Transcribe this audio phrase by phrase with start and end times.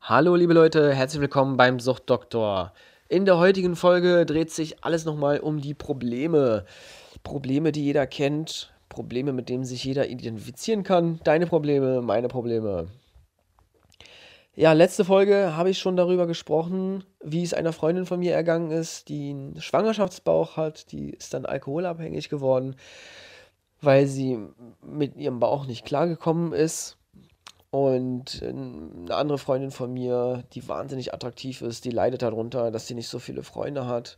[0.00, 2.72] Hallo liebe Leute, herzlich willkommen beim Suchtdoktor.
[3.08, 6.64] In der heutigen Folge dreht sich alles nochmal um die Probleme.
[7.24, 11.18] Probleme, die jeder kennt, Probleme, mit denen sich jeder identifizieren kann.
[11.24, 12.86] Deine Probleme, meine Probleme.
[14.54, 18.70] Ja, letzte Folge habe ich schon darüber gesprochen, wie es einer Freundin von mir ergangen
[18.70, 22.76] ist, die einen Schwangerschaftsbauch hat, die ist dann alkoholabhängig geworden,
[23.80, 24.38] weil sie
[24.80, 26.95] mit ihrem Bauch nicht klargekommen ist.
[27.76, 32.94] Und eine andere Freundin von mir, die wahnsinnig attraktiv ist, die leidet darunter, dass sie
[32.94, 34.16] nicht so viele Freunde hat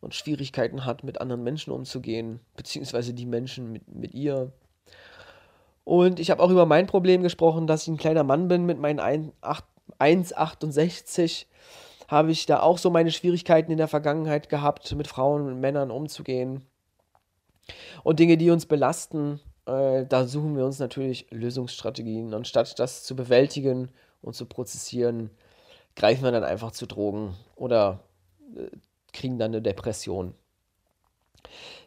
[0.00, 4.52] und Schwierigkeiten hat, mit anderen Menschen umzugehen, beziehungsweise die Menschen mit, mit ihr.
[5.82, 8.78] Und ich habe auch über mein Problem gesprochen, dass ich ein kleiner Mann bin mit
[8.78, 11.46] meinen 1,68.
[12.06, 15.90] Habe ich da auch so meine Schwierigkeiten in der Vergangenheit gehabt, mit Frauen und Männern
[15.90, 16.64] umzugehen.
[18.04, 22.32] Und Dinge, die uns belasten, äh, da suchen wir uns natürlich Lösungsstrategien.
[22.34, 23.88] Anstatt das zu bewältigen
[24.22, 25.30] und zu prozessieren,
[25.96, 28.00] greifen wir dann einfach zu Drogen oder
[28.56, 28.68] äh,
[29.12, 30.34] kriegen dann eine Depression.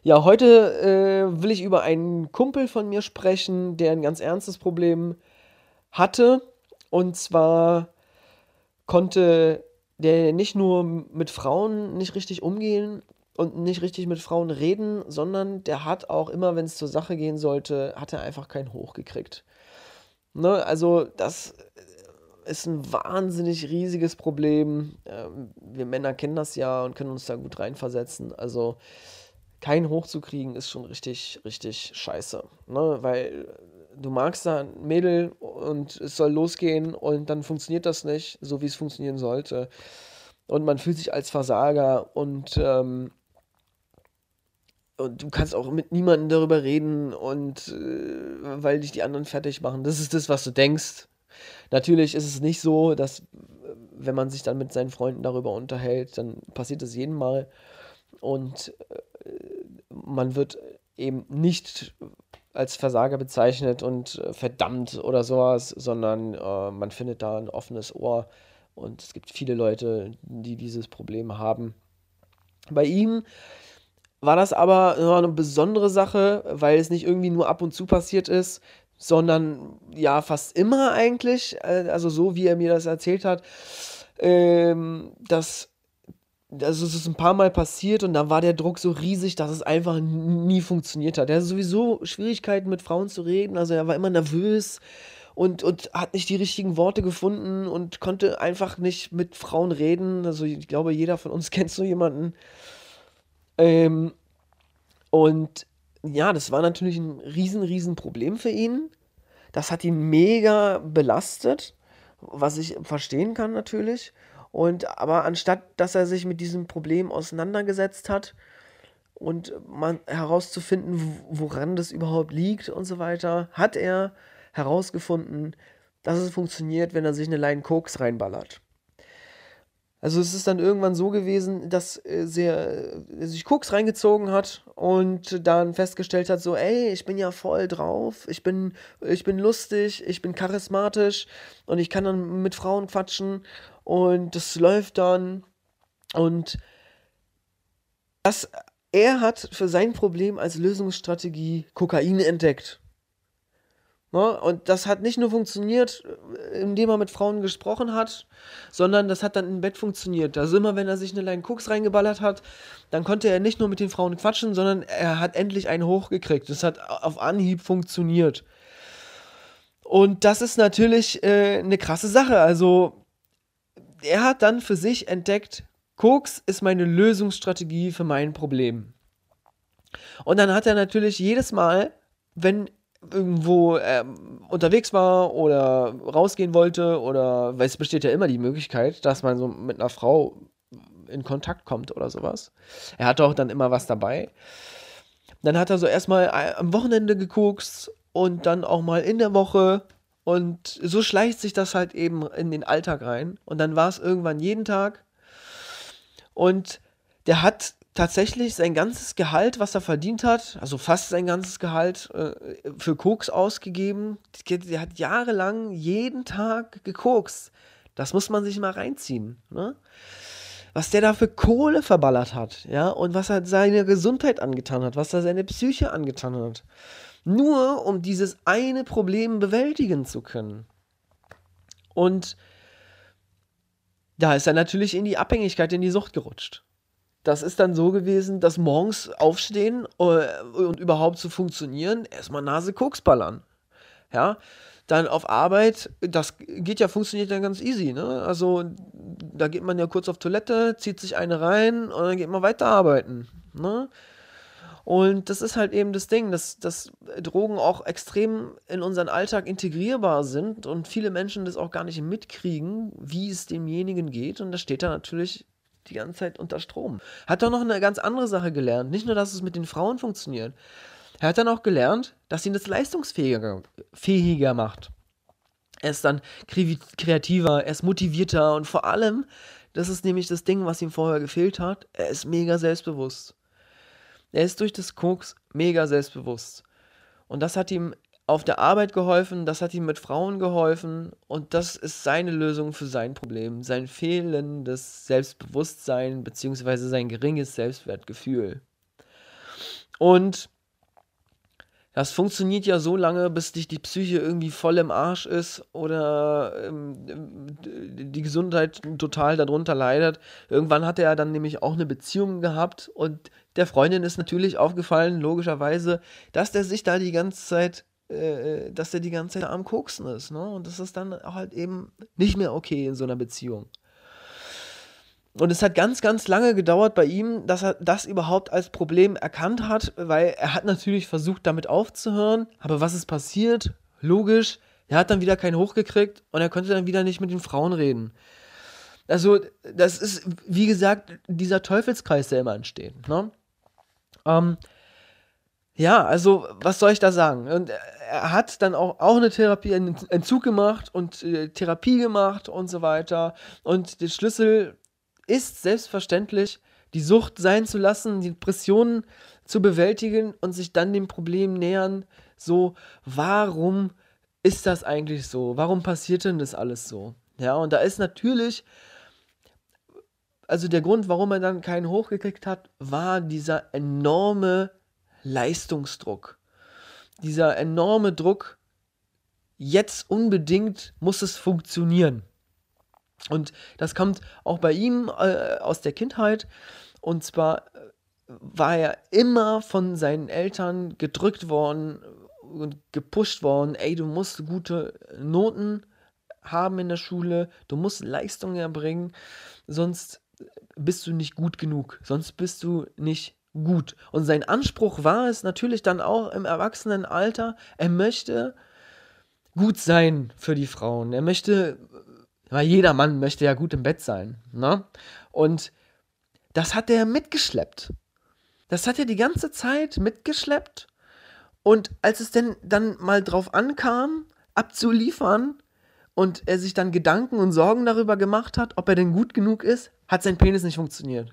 [0.02, 4.56] Ja, heute äh, will ich über einen Kumpel von mir sprechen, der ein ganz ernstes
[4.58, 5.16] Problem
[5.90, 6.42] hatte.
[6.90, 7.88] Und zwar
[8.86, 9.64] konnte
[9.98, 13.02] der nicht nur mit Frauen nicht richtig umgehen,
[13.38, 17.16] und nicht richtig mit Frauen reden, sondern der hat auch immer, wenn es zur Sache
[17.16, 19.44] gehen sollte, hat er einfach keinen hochgekriegt.
[20.34, 20.66] Ne?
[20.66, 21.54] Also das
[22.46, 24.96] ist ein wahnsinnig riesiges Problem.
[25.06, 28.34] Ähm, wir Männer kennen das ja und können uns da gut reinversetzen.
[28.34, 28.76] Also
[29.60, 32.42] keinen hochzukriegen ist schon richtig, richtig scheiße.
[32.66, 32.98] Ne?
[33.02, 33.46] Weil
[33.96, 38.60] du magst da ein Mädel und es soll losgehen und dann funktioniert das nicht, so
[38.60, 39.68] wie es funktionieren sollte.
[40.48, 43.12] Und man fühlt sich als Versager und ähm,
[44.98, 49.60] und du kannst auch mit niemandem darüber reden und äh, weil dich die anderen fertig
[49.60, 49.84] machen.
[49.84, 51.08] Das ist das, was du denkst.
[51.70, 53.22] Natürlich ist es nicht so, dass
[53.92, 57.48] wenn man sich dann mit seinen Freunden darüber unterhält, dann passiert das jeden Mal
[58.20, 59.32] und äh,
[59.90, 60.58] man wird
[60.96, 61.94] eben nicht
[62.52, 67.94] als Versager bezeichnet und äh, verdammt oder sowas, sondern äh, man findet da ein offenes
[67.94, 68.28] Ohr
[68.74, 71.74] und es gibt viele Leute, die dieses Problem haben.
[72.70, 73.22] Bei ihm
[74.20, 78.28] war das aber eine besondere Sache, weil es nicht irgendwie nur ab und zu passiert
[78.28, 78.60] ist,
[78.96, 83.42] sondern ja, fast immer eigentlich, äh, also so wie er mir das erzählt hat,
[84.18, 85.70] ähm, dass
[86.62, 89.50] also es ist ein paar Mal passiert und da war der Druck so riesig, dass
[89.50, 91.28] es einfach nie funktioniert hat.
[91.28, 94.80] Er hatte sowieso Schwierigkeiten mit Frauen zu reden, also er war immer nervös
[95.34, 100.24] und, und hat nicht die richtigen Worte gefunden und konnte einfach nicht mit Frauen reden.
[100.26, 102.34] Also ich glaube, jeder von uns kennt so jemanden.
[103.58, 104.14] Ähm,
[105.10, 105.66] und
[106.02, 108.90] ja, das war natürlich ein riesen, riesen Problem für ihn.
[109.52, 111.74] Das hat ihn mega belastet,
[112.20, 114.12] was ich verstehen kann natürlich.
[114.50, 118.34] Und aber anstatt dass er sich mit diesem Problem auseinandergesetzt hat
[119.14, 124.14] und man herauszufinden, woran das überhaupt liegt und so weiter, hat er
[124.52, 125.54] herausgefunden,
[126.02, 128.60] dass es funktioniert, wenn er sich eine Line Koks reinballert.
[130.00, 134.62] Also es ist dann irgendwann so gewesen, dass äh, sie äh, sich Koks reingezogen hat
[134.76, 139.38] und dann festgestellt hat, so, ey, ich bin ja voll drauf, ich bin, ich bin
[139.38, 141.26] lustig, ich bin charismatisch
[141.66, 143.44] und ich kann dann mit Frauen quatschen
[143.82, 145.44] und das läuft dann
[146.14, 146.58] und
[148.22, 148.48] das,
[148.92, 152.80] er hat für sein Problem als Lösungsstrategie Kokain entdeckt.
[154.10, 154.40] Ne?
[154.40, 156.02] Und das hat nicht nur funktioniert,
[156.52, 158.26] äh, indem er mit Frauen gesprochen hat,
[158.70, 160.38] sondern das hat dann im Bett funktioniert.
[160.38, 162.42] Also immer, wenn er sich eine Line Cooks reingeballert hat,
[162.90, 166.48] dann konnte er nicht nur mit den Frauen quatschen, sondern er hat endlich einen hochgekriegt.
[166.48, 168.44] Das hat auf Anhieb funktioniert.
[169.84, 172.40] Und das ist natürlich äh, eine krasse Sache.
[172.40, 173.04] Also
[174.02, 175.64] er hat dann für sich entdeckt,
[175.96, 178.94] Koks ist meine Lösungsstrategie für mein Problem.
[180.24, 181.92] Und dann hat er natürlich jedes Mal,
[182.34, 182.70] wenn
[183.02, 189.04] irgendwo ähm, unterwegs war oder rausgehen wollte oder weil es besteht ja immer die Möglichkeit,
[189.04, 190.36] dass man so mit einer Frau
[191.08, 192.52] in Kontakt kommt oder sowas.
[192.98, 194.30] Er hatte auch dann immer was dabei.
[195.42, 199.32] Dann hat er so erstmal äh, am Wochenende geguckt und dann auch mal in der
[199.32, 199.84] Woche
[200.24, 203.98] und so schleicht sich das halt eben in den Alltag rein und dann war es
[203.98, 205.04] irgendwann jeden Tag
[206.34, 206.80] und
[207.26, 212.08] der hat tatsächlich sein ganzes Gehalt, was er verdient hat, also fast sein ganzes Gehalt,
[212.14, 212.30] äh,
[212.78, 214.18] für Koks ausgegeben.
[214.48, 217.50] Der hat jahrelang jeden Tag gekokst.
[217.96, 219.42] Das muss man sich mal reinziehen.
[219.50, 219.74] Ne?
[220.74, 224.94] Was der da für Kohle verballert hat, ja, und was er seine Gesundheit angetan hat,
[224.94, 226.62] was er seine Psyche angetan hat.
[227.24, 230.66] Nur um dieses eine Problem bewältigen zu können.
[231.94, 232.36] Und
[234.18, 236.62] da ist er natürlich in die Abhängigkeit, in die Sucht gerutscht.
[237.22, 242.72] Das ist dann so gewesen, dass morgens aufstehen äh, und überhaupt zu funktionieren, erstmal Nase
[242.72, 243.42] Koks ballern.
[244.12, 244.38] Ja,
[244.86, 248.22] dann auf Arbeit, das geht ja, funktioniert dann ganz easy, ne?
[248.22, 248.64] Also,
[249.20, 252.40] da geht man ja kurz auf Toilette, zieht sich eine rein und dann geht man
[252.40, 253.90] weiter arbeiten, ne?
[254.88, 259.46] Und das ist halt eben das Ding, dass, dass Drogen auch extrem in unseren Alltag
[259.46, 264.40] integrierbar sind und viele Menschen das auch gar nicht mitkriegen, wie es demjenigen geht.
[264.40, 265.44] Und da steht er natürlich
[265.90, 267.00] die ganze Zeit unter Strom.
[267.26, 268.90] Hat doch noch eine ganz andere Sache gelernt.
[268.90, 270.54] Nicht nur, dass es mit den Frauen funktioniert.
[271.20, 273.62] Er hat dann auch gelernt, dass ihn das leistungsfähiger
[273.92, 274.90] fähiger macht.
[275.80, 279.26] Er ist dann kreativer, er ist motivierter und vor allem,
[279.72, 283.34] das ist nämlich das Ding, was ihm vorher gefehlt hat, er ist mega selbstbewusst.
[284.32, 286.64] Er ist durch das Koks mega selbstbewusst.
[287.28, 287.94] Und das hat ihm
[288.28, 292.74] auf der Arbeit geholfen, das hat ihm mit Frauen geholfen und das ist seine Lösung
[292.74, 296.76] für sein Problem, sein fehlendes Selbstbewusstsein bzw.
[296.76, 298.60] sein geringes Selbstwertgefühl.
[299.98, 300.50] Und
[301.94, 306.52] das funktioniert ja so lange, bis dich die Psyche irgendwie voll im Arsch ist oder
[306.64, 306.94] ähm,
[307.64, 310.20] die Gesundheit total darunter leidet.
[310.48, 315.20] Irgendwann hat er dann nämlich auch eine Beziehung gehabt und der Freundin ist natürlich aufgefallen,
[315.20, 319.64] logischerweise, dass der sich da die ganze Zeit, äh, dass der die ganze Zeit am
[319.64, 320.30] Koksen ist.
[320.30, 320.40] Ne?
[320.48, 323.66] Und das ist dann halt eben nicht mehr okay in so einer Beziehung.
[325.34, 329.14] Und es hat ganz, ganz lange gedauert bei ihm, dass er das überhaupt als Problem
[329.14, 332.46] erkannt hat, weil er hat natürlich versucht, damit aufzuhören.
[332.58, 333.72] Aber was ist passiert?
[334.00, 334.58] Logisch,
[334.88, 337.72] er hat dann wieder keinen hochgekriegt und er konnte dann wieder nicht mit den Frauen
[337.72, 338.12] reden.
[339.06, 339.38] Also,
[339.74, 343.08] das ist, wie gesagt, dieser Teufelskreis, der immer entsteht.
[343.08, 343.30] Ne?
[344.26, 344.56] Ähm,
[345.78, 347.46] ja, also, was soll ich da sagen?
[347.46, 352.48] Und er hat dann auch, auch eine Therapie, einen Entzug gemacht und äh, Therapie gemacht
[352.48, 353.34] und so weiter.
[353.62, 354.76] Und der Schlüssel
[355.28, 356.58] ist selbstverständlich,
[356.94, 359.04] die Sucht sein zu lassen, die Depressionen
[359.44, 363.92] zu bewältigen und sich dann dem Problem nähern, so, warum
[364.42, 365.56] ist das eigentlich so?
[365.56, 367.14] Warum passiert denn das alles so?
[367.38, 368.64] Ja, und da ist natürlich,
[370.48, 374.72] also der Grund, warum er dann keinen hochgekriegt hat, war dieser enorme
[375.28, 376.38] Leistungsdruck.
[377.22, 378.58] Dieser enorme Druck,
[379.56, 382.22] jetzt unbedingt muss es funktionieren.
[383.28, 386.46] Und das kommt auch bei ihm äh, aus der Kindheit.
[387.00, 387.90] Und zwar äh,
[388.26, 392.00] war er immer von seinen Eltern gedrückt worden
[392.42, 395.84] und gepusht worden, ey, du musst gute Noten
[396.42, 399.12] haben in der Schule, du musst Leistungen erbringen,
[399.66, 400.22] sonst
[400.76, 403.96] bist du nicht gut genug, sonst bist du nicht gut.
[404.12, 408.54] Und sein Anspruch war es natürlich dann auch im Erwachsenenalter, er möchte
[409.56, 411.78] gut sein für die Frauen, er möchte
[412.50, 414.38] weil jeder Mann möchte ja gut im Bett sein.
[414.52, 414.84] Ne?
[415.30, 415.72] Und
[416.52, 417.92] das hat er mitgeschleppt.
[418.68, 420.86] Das hat er die ganze Zeit mitgeschleppt.
[421.62, 425.62] Und als es denn dann mal drauf ankam, abzuliefern,
[426.14, 429.62] und er sich dann Gedanken und Sorgen darüber gemacht hat, ob er denn gut genug
[429.62, 431.30] ist, hat sein Penis nicht funktioniert.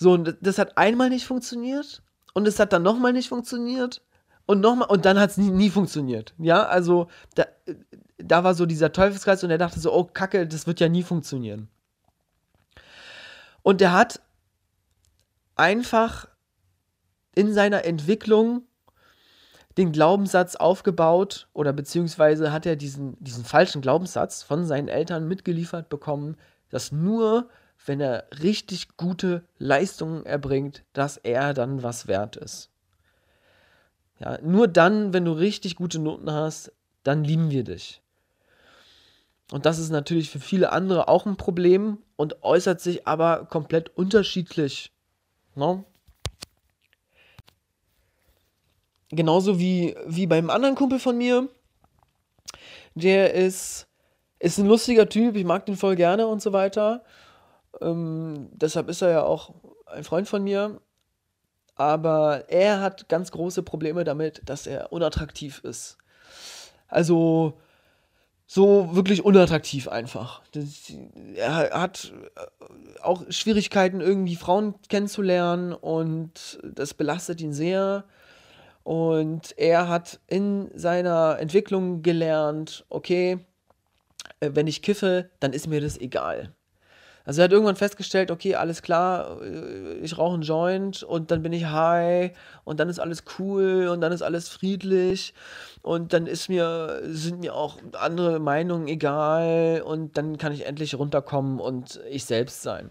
[0.00, 2.02] So, und das hat einmal nicht funktioniert
[2.32, 4.00] und es hat dann nochmal nicht funktioniert
[4.46, 6.32] und nochmal und dann hat es nie, nie funktioniert.
[6.38, 7.44] Ja, also da,
[8.16, 11.02] da war so dieser Teufelskreis und er dachte so, oh Kacke, das wird ja nie
[11.02, 11.68] funktionieren.
[13.60, 14.22] Und er hat
[15.54, 16.26] einfach
[17.34, 18.62] in seiner Entwicklung
[19.76, 25.90] den Glaubenssatz aufgebaut oder beziehungsweise hat er diesen, diesen falschen Glaubenssatz von seinen Eltern mitgeliefert
[25.90, 26.38] bekommen,
[26.70, 27.50] dass nur
[27.86, 32.70] wenn er richtig gute Leistungen erbringt, dass er dann was wert ist.
[34.18, 36.72] Ja, nur dann, wenn du richtig gute Noten hast,
[37.02, 38.02] dann lieben wir dich.
[39.50, 43.88] Und das ist natürlich für viele andere auch ein Problem und äußert sich aber komplett
[43.96, 44.92] unterschiedlich.
[45.54, 45.84] No?
[49.08, 51.48] Genauso wie, wie beim anderen Kumpel von mir.
[52.94, 53.88] Der ist,
[54.38, 57.02] ist ein lustiger Typ, ich mag den voll gerne und so weiter.
[57.80, 59.54] Ähm, deshalb ist er ja auch
[59.86, 60.80] ein Freund von mir.
[61.76, 65.96] Aber er hat ganz große Probleme damit, dass er unattraktiv ist.
[66.88, 67.58] Also,
[68.46, 70.42] so wirklich unattraktiv einfach.
[70.52, 70.92] Das,
[71.36, 78.04] er hat äh, auch Schwierigkeiten, irgendwie Frauen kennenzulernen und das belastet ihn sehr.
[78.82, 83.38] Und er hat in seiner Entwicklung gelernt, okay,
[84.40, 86.52] äh, wenn ich kiffe, dann ist mir das egal.
[87.24, 91.42] Also er hat irgendwann festgestellt, okay, alles klar, äh, ich rauche einen Joint und dann
[91.42, 92.32] bin ich high
[92.64, 95.34] und dann ist alles cool und dann ist alles friedlich
[95.82, 100.94] und dann ist mir, sind mir auch andere Meinungen egal und dann kann ich endlich
[100.94, 102.90] runterkommen und ich selbst sein.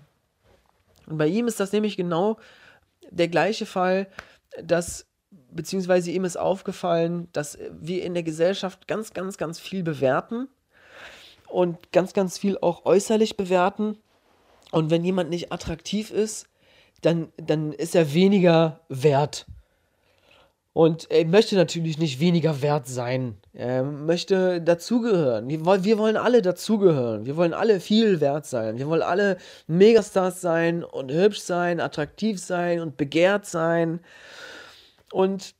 [1.07, 2.37] Und bei ihm ist das nämlich genau
[3.09, 4.07] der gleiche Fall,
[4.63, 5.07] dass
[5.51, 10.47] beziehungsweise ihm ist aufgefallen, dass wir in der Gesellschaft ganz, ganz, ganz viel bewerten
[11.47, 13.97] und ganz, ganz viel auch äußerlich bewerten.
[14.71, 16.47] Und wenn jemand nicht attraktiv ist,
[17.01, 19.45] dann, dann ist er weniger wert.
[20.73, 23.37] Und er möchte natürlich nicht weniger wert sein.
[23.53, 25.49] Er möchte dazugehören.
[25.49, 27.25] Wir, wir wollen alle dazugehören.
[27.25, 28.77] Wir wollen alle viel wert sein.
[28.77, 33.99] Wir wollen alle Megastars sein und hübsch sein, attraktiv sein und begehrt sein.
[35.11, 35.55] Und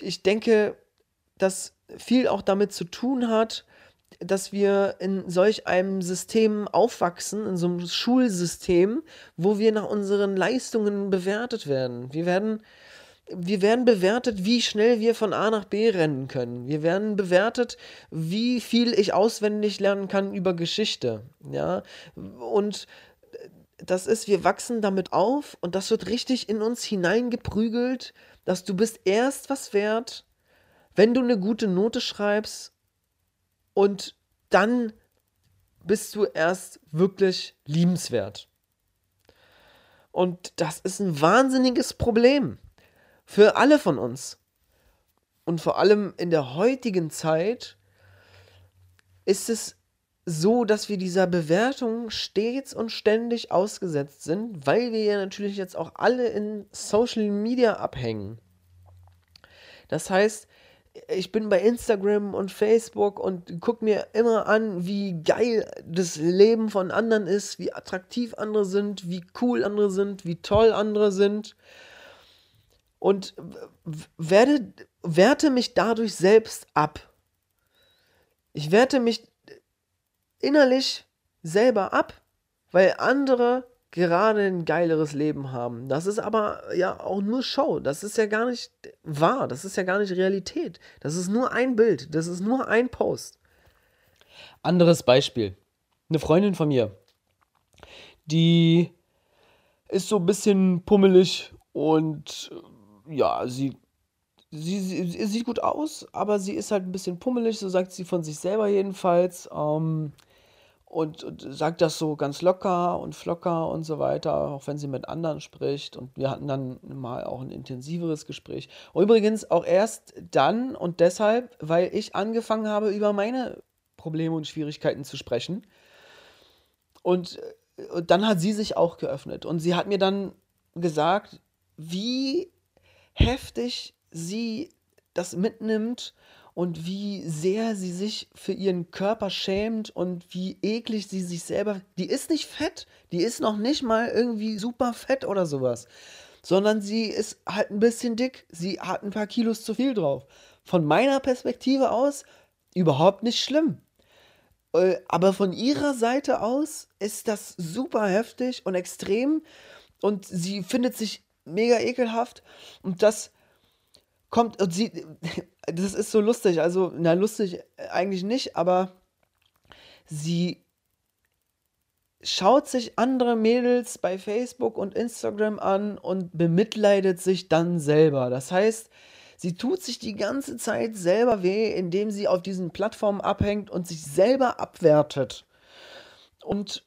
[0.00, 0.76] ich denke,
[1.36, 3.64] dass viel auch damit zu tun hat,
[4.20, 9.02] dass wir in solch einem System aufwachsen, in so einem Schulsystem,
[9.36, 12.12] wo wir nach unseren Leistungen bewertet werden.
[12.12, 12.62] Wir werden,
[13.28, 16.66] wir werden bewertet, wie schnell wir von A nach B rennen können.
[16.66, 17.76] Wir werden bewertet,
[18.10, 21.22] wie viel ich auswendig lernen kann über Geschichte.
[21.52, 21.82] Ja,
[22.16, 22.86] und
[23.76, 28.12] das ist, wir wachsen damit auf und das wird richtig in uns hineingeprügelt,
[28.44, 30.24] dass du bist erst was wert,
[30.96, 32.72] wenn du eine gute Note schreibst
[33.78, 34.16] und
[34.50, 34.92] dann
[35.84, 38.48] bist du erst wirklich liebenswert.
[40.10, 42.58] Und das ist ein wahnsinniges Problem
[43.24, 44.36] für alle von uns.
[45.44, 47.78] Und vor allem in der heutigen Zeit
[49.24, 49.76] ist es
[50.26, 55.76] so, dass wir dieser Bewertung stets und ständig ausgesetzt sind, weil wir ja natürlich jetzt
[55.76, 58.40] auch alle in Social Media abhängen.
[59.86, 60.48] Das heißt,
[61.08, 66.68] ich bin bei Instagram und Facebook und gucke mir immer an, wie geil das Leben
[66.70, 71.56] von anderen ist, wie attraktiv andere sind, wie cool andere sind, wie toll andere sind.
[72.98, 73.34] Und
[74.16, 77.00] werde, werte mich dadurch selbst ab.
[78.52, 79.24] Ich werte mich
[80.40, 81.06] innerlich
[81.42, 82.14] selber ab,
[82.72, 85.88] weil andere gerade ein geileres Leben haben.
[85.88, 87.80] Das ist aber ja auch nur Show.
[87.80, 88.72] Das ist ja gar nicht
[89.08, 89.48] wahr.
[89.48, 90.78] Das ist ja gar nicht Realität.
[91.00, 92.14] Das ist nur ein Bild.
[92.14, 93.38] Das ist nur ein Post.
[94.62, 95.56] Anderes Beispiel.
[96.08, 96.96] Eine Freundin von mir,
[98.26, 98.90] die
[99.88, 102.50] ist so ein bisschen pummelig und
[103.08, 103.76] ja, sie,
[104.50, 108.04] sie, sie, sieht gut aus, aber sie ist halt ein bisschen pummelig, so sagt sie
[108.04, 109.48] von sich selber jedenfalls.
[109.52, 110.12] Ähm,
[110.88, 114.88] und, und sagt das so ganz locker und flocker und so weiter, auch wenn sie
[114.88, 115.96] mit anderen spricht.
[115.96, 118.70] Und wir hatten dann mal auch ein intensiveres Gespräch.
[118.94, 123.62] Übrigens auch erst dann und deshalb, weil ich angefangen habe, über meine
[123.98, 125.66] Probleme und Schwierigkeiten zu sprechen.
[127.02, 127.38] Und,
[127.92, 129.44] und dann hat sie sich auch geöffnet.
[129.44, 130.32] Und sie hat mir dann
[130.74, 131.40] gesagt,
[131.76, 132.50] wie
[133.12, 134.70] heftig sie
[135.12, 136.14] das mitnimmt
[136.58, 141.82] und wie sehr sie sich für ihren Körper schämt und wie eklig sie sich selber.
[141.98, 145.86] Die ist nicht fett, die ist noch nicht mal irgendwie super fett oder sowas,
[146.42, 150.26] sondern sie ist halt ein bisschen dick, sie hat ein paar Kilos zu viel drauf.
[150.64, 152.24] Von meiner Perspektive aus
[152.74, 153.78] überhaupt nicht schlimm.
[154.72, 159.42] Äh, aber von ihrer Seite aus ist das super heftig und extrem
[160.02, 162.42] und sie findet sich mega ekelhaft
[162.82, 163.30] und das
[164.28, 164.90] kommt und sie
[165.72, 166.60] das ist so lustig.
[166.60, 167.60] Also, na, lustig
[167.90, 168.92] eigentlich nicht, aber
[170.06, 170.64] sie
[172.22, 178.28] schaut sich andere Mädels bei Facebook und Instagram an und bemitleidet sich dann selber.
[178.30, 178.90] Das heißt,
[179.36, 183.86] sie tut sich die ganze Zeit selber weh, indem sie auf diesen Plattformen abhängt und
[183.86, 185.46] sich selber abwertet.
[186.44, 186.84] Und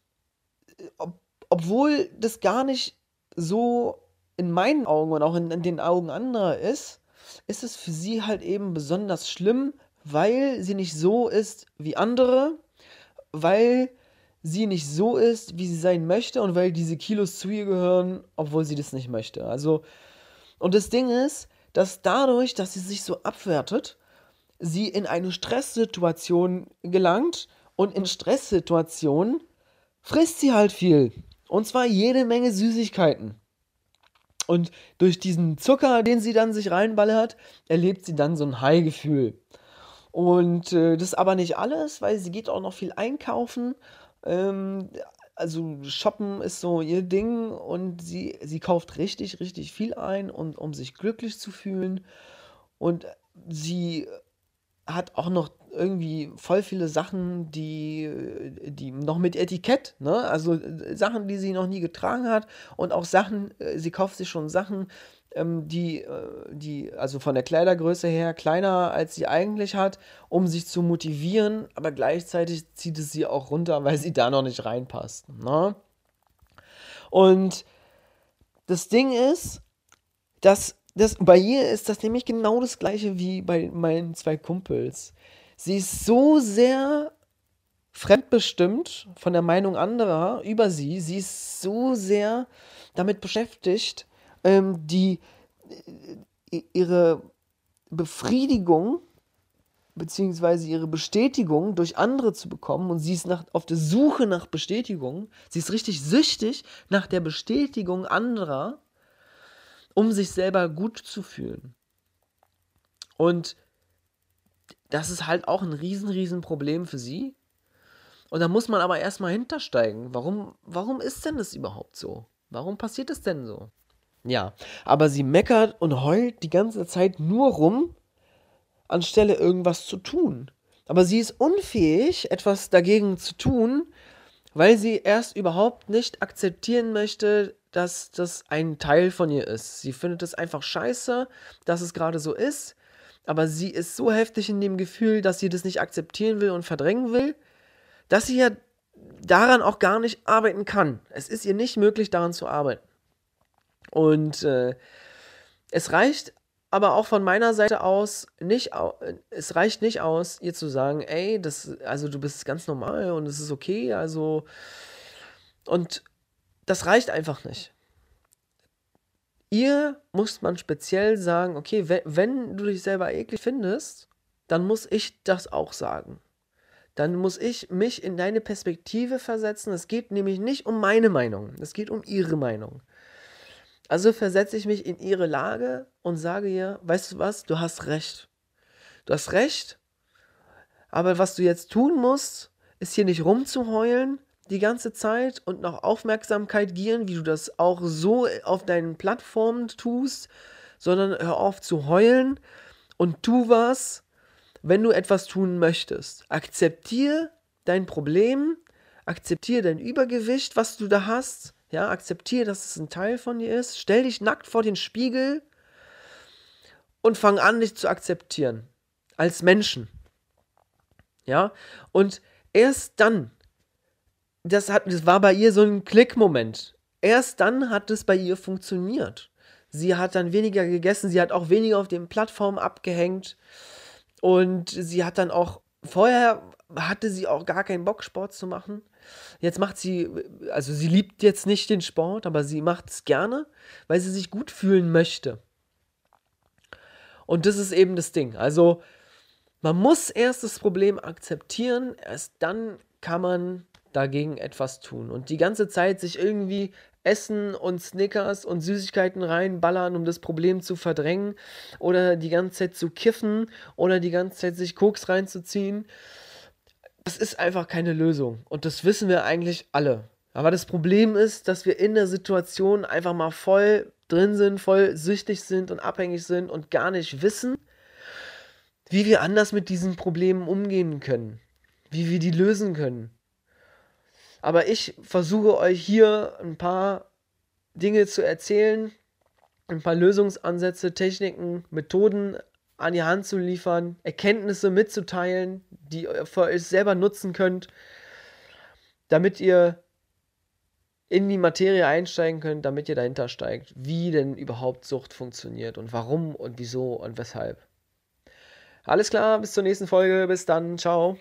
[0.78, 1.20] äh, ob,
[1.50, 2.98] obwohl das gar nicht
[3.36, 4.02] so
[4.38, 7.00] in meinen Augen und auch in, in den Augen anderer ist,
[7.48, 9.74] ist es für sie halt eben besonders schlimm,
[10.04, 12.58] weil sie nicht so ist wie andere,
[13.32, 13.90] weil
[14.44, 18.24] sie nicht so ist, wie sie sein möchte und weil diese Kilos zu ihr gehören,
[18.36, 19.46] obwohl sie das nicht möchte.
[19.46, 19.84] Also,
[20.58, 23.98] und das Ding ist, dass dadurch, dass sie sich so abwertet,
[24.60, 29.42] sie in eine Stresssituation gelangt und in Stresssituationen
[30.02, 31.12] frisst sie halt viel.
[31.48, 33.41] Und zwar jede Menge Süßigkeiten.
[34.51, 37.38] Und durch diesen Zucker, den sie dann sich reinballert,
[37.70, 39.39] erlebt sie dann so ein High-Gefühl.
[40.12, 43.75] Und äh, das ist aber nicht alles, weil sie geht auch noch viel einkaufen.
[44.25, 44.89] Ähm,
[45.36, 50.58] also shoppen ist so ihr Ding und sie, sie kauft richtig, richtig viel ein, und,
[50.58, 52.03] um sich glücklich zu fühlen.
[52.77, 53.08] Und
[53.48, 54.05] sie
[54.86, 58.12] hat auch noch irgendwie voll viele Sachen, die,
[58.66, 60.28] die noch mit Etikett, ne?
[60.28, 64.18] Also äh, Sachen, die sie noch nie getragen hat und auch Sachen, äh, sie kauft
[64.18, 64.88] sich schon Sachen,
[65.34, 70.48] ähm, die, äh, die, also von der Kleidergröße her kleiner als sie eigentlich hat, um
[70.48, 74.66] sich zu motivieren, aber gleichzeitig zieht es sie auch runter, weil sie da noch nicht
[74.66, 75.30] reinpasst.
[75.30, 75.76] Ne?
[77.10, 77.66] Und
[78.66, 79.62] das Ding ist,
[80.42, 85.14] dass das, bei ihr ist das nämlich genau das gleiche wie bei meinen zwei Kumpels.
[85.56, 87.12] Sie ist so sehr
[87.92, 91.00] fremdbestimmt von der Meinung anderer über sie.
[91.00, 92.48] Sie ist so sehr
[92.96, 94.08] damit beschäftigt,
[94.44, 95.20] ähm, die
[96.52, 97.22] äh, ihre
[97.90, 99.02] Befriedigung
[99.96, 104.48] beziehungsweise ihre Bestätigung durch andere zu bekommen und sie ist nach, auf der Suche nach
[104.48, 105.30] Bestätigung.
[105.50, 108.80] Sie ist richtig süchtig nach der Bestätigung anderer,
[109.94, 111.76] um sich selber gut zu fühlen.
[113.18, 113.56] Und
[114.90, 117.36] das ist halt auch ein riesen, riesen Problem für sie.
[118.30, 120.14] Und da muss man aber erstmal hintersteigen.
[120.14, 122.26] Warum, warum ist denn das überhaupt so?
[122.50, 123.70] Warum passiert es denn so?
[124.24, 124.54] Ja,
[124.86, 127.96] aber sie meckert und heult die ganze Zeit nur rum,
[128.88, 130.52] anstelle irgendwas zu tun.
[130.86, 133.92] Aber sie ist unfähig, etwas dagegen zu tun,
[134.54, 139.82] weil sie erst überhaupt nicht akzeptieren möchte, dass das ein Teil von ihr ist.
[139.82, 141.28] Sie findet es einfach scheiße,
[141.66, 142.75] dass es gerade so ist,
[143.25, 146.63] aber sie ist so heftig in dem Gefühl, dass sie das nicht akzeptieren will und
[146.63, 147.36] verdrängen will,
[148.10, 148.50] dass sie ja
[149.22, 151.00] daran auch gar nicht arbeiten kann.
[151.10, 152.88] Es ist ihr nicht möglich, daran zu arbeiten.
[153.92, 154.75] Und äh,
[155.72, 156.34] es reicht
[156.72, 158.72] aber auch von meiner Seite aus nicht,
[159.30, 163.28] es reicht nicht aus, ihr zu sagen, ey, das, also du bist ganz normal und
[163.28, 164.46] es ist okay, also
[165.66, 166.01] und
[166.72, 167.74] das reicht einfach nicht.
[169.50, 174.08] Ihr muss man speziell sagen, okay, wenn, wenn du dich selber eklig findest,
[174.48, 176.22] dann muss ich das auch sagen.
[176.96, 179.74] Dann muss ich mich in deine Perspektive versetzen.
[179.74, 182.82] Es geht nämlich nicht um meine Meinung, es geht um ihre Meinung.
[183.90, 187.88] Also versetze ich mich in ihre Lage und sage ihr, weißt du was, du hast
[187.88, 188.30] recht.
[189.04, 189.78] Du hast recht,
[190.90, 192.50] aber was du jetzt tun musst,
[192.80, 197.81] ist hier nicht rumzuheulen die ganze Zeit und nach Aufmerksamkeit gieren, wie du das auch
[197.84, 200.29] so auf deinen Plattformen tust,
[200.77, 202.40] sondern hör auf zu heulen
[202.98, 204.03] und tu was,
[204.61, 206.25] wenn du etwas tun möchtest.
[206.29, 207.31] Akzeptiere
[207.66, 208.57] dein Problem,
[209.05, 213.57] akzeptiere dein Übergewicht, was du da hast ja, akzeptiere, dass es ein Teil von dir
[213.57, 213.79] ist.
[213.79, 215.42] Stell dich nackt vor den Spiegel
[217.01, 218.68] und fang an, dich zu akzeptieren.
[219.16, 219.87] Als Menschen.
[221.25, 221.53] Ja,
[221.92, 222.22] und
[222.53, 223.31] erst dann,
[224.44, 226.75] das, hat, das war bei ihr so ein Klickmoment.
[227.01, 229.32] Erst dann hat es bei ihr funktioniert.
[229.70, 233.38] Sie hat dann weniger gegessen, sie hat auch weniger auf den Plattformen abgehängt
[234.22, 236.42] und sie hat dann auch, vorher
[236.75, 238.82] hatte sie auch gar keinen Bock, Sport zu machen.
[239.40, 240.10] Jetzt macht sie,
[240.51, 243.48] also sie liebt jetzt nicht den Sport, aber sie macht es gerne,
[243.88, 245.40] weil sie sich gut fühlen möchte.
[247.25, 248.36] Und das ist eben das Ding.
[248.36, 248.84] Also
[249.62, 255.12] man muss erst das Problem akzeptieren, erst dann kann man dagegen etwas tun.
[255.12, 256.72] Und die ganze Zeit sich irgendwie
[257.04, 261.36] Essen und Snickers und Süßigkeiten reinballern, um das Problem zu verdrängen,
[261.80, 265.86] oder die ganze Zeit zu kiffen oder die ganze Zeit sich Koks reinzuziehen
[267.04, 268.44] das ist einfach keine Lösung.
[268.50, 270.10] Und das wissen wir eigentlich alle.
[270.34, 274.96] Aber das Problem ist, dass wir in der Situation einfach mal voll drin sind, voll
[274.96, 277.58] süchtig sind und abhängig sind und gar nicht wissen,
[278.90, 281.40] wie wir anders mit diesen Problemen umgehen können,
[281.90, 283.12] wie wir die lösen können.
[284.42, 287.12] Aber ich versuche euch hier ein paar
[287.74, 288.92] Dinge zu erzählen,
[289.68, 292.38] ein paar Lösungsansätze, Techniken, Methoden
[292.77, 297.68] an die Hand zu liefern, Erkenntnisse mitzuteilen, die ihr für euch selber nutzen könnt,
[299.08, 299.84] damit ihr
[301.10, 305.94] in die Materie einsteigen könnt, damit ihr dahinter steigt, wie denn überhaupt Sucht funktioniert und
[305.94, 307.62] warum und wieso und weshalb.
[308.86, 311.18] Alles klar, bis zur nächsten Folge, bis dann, ciao.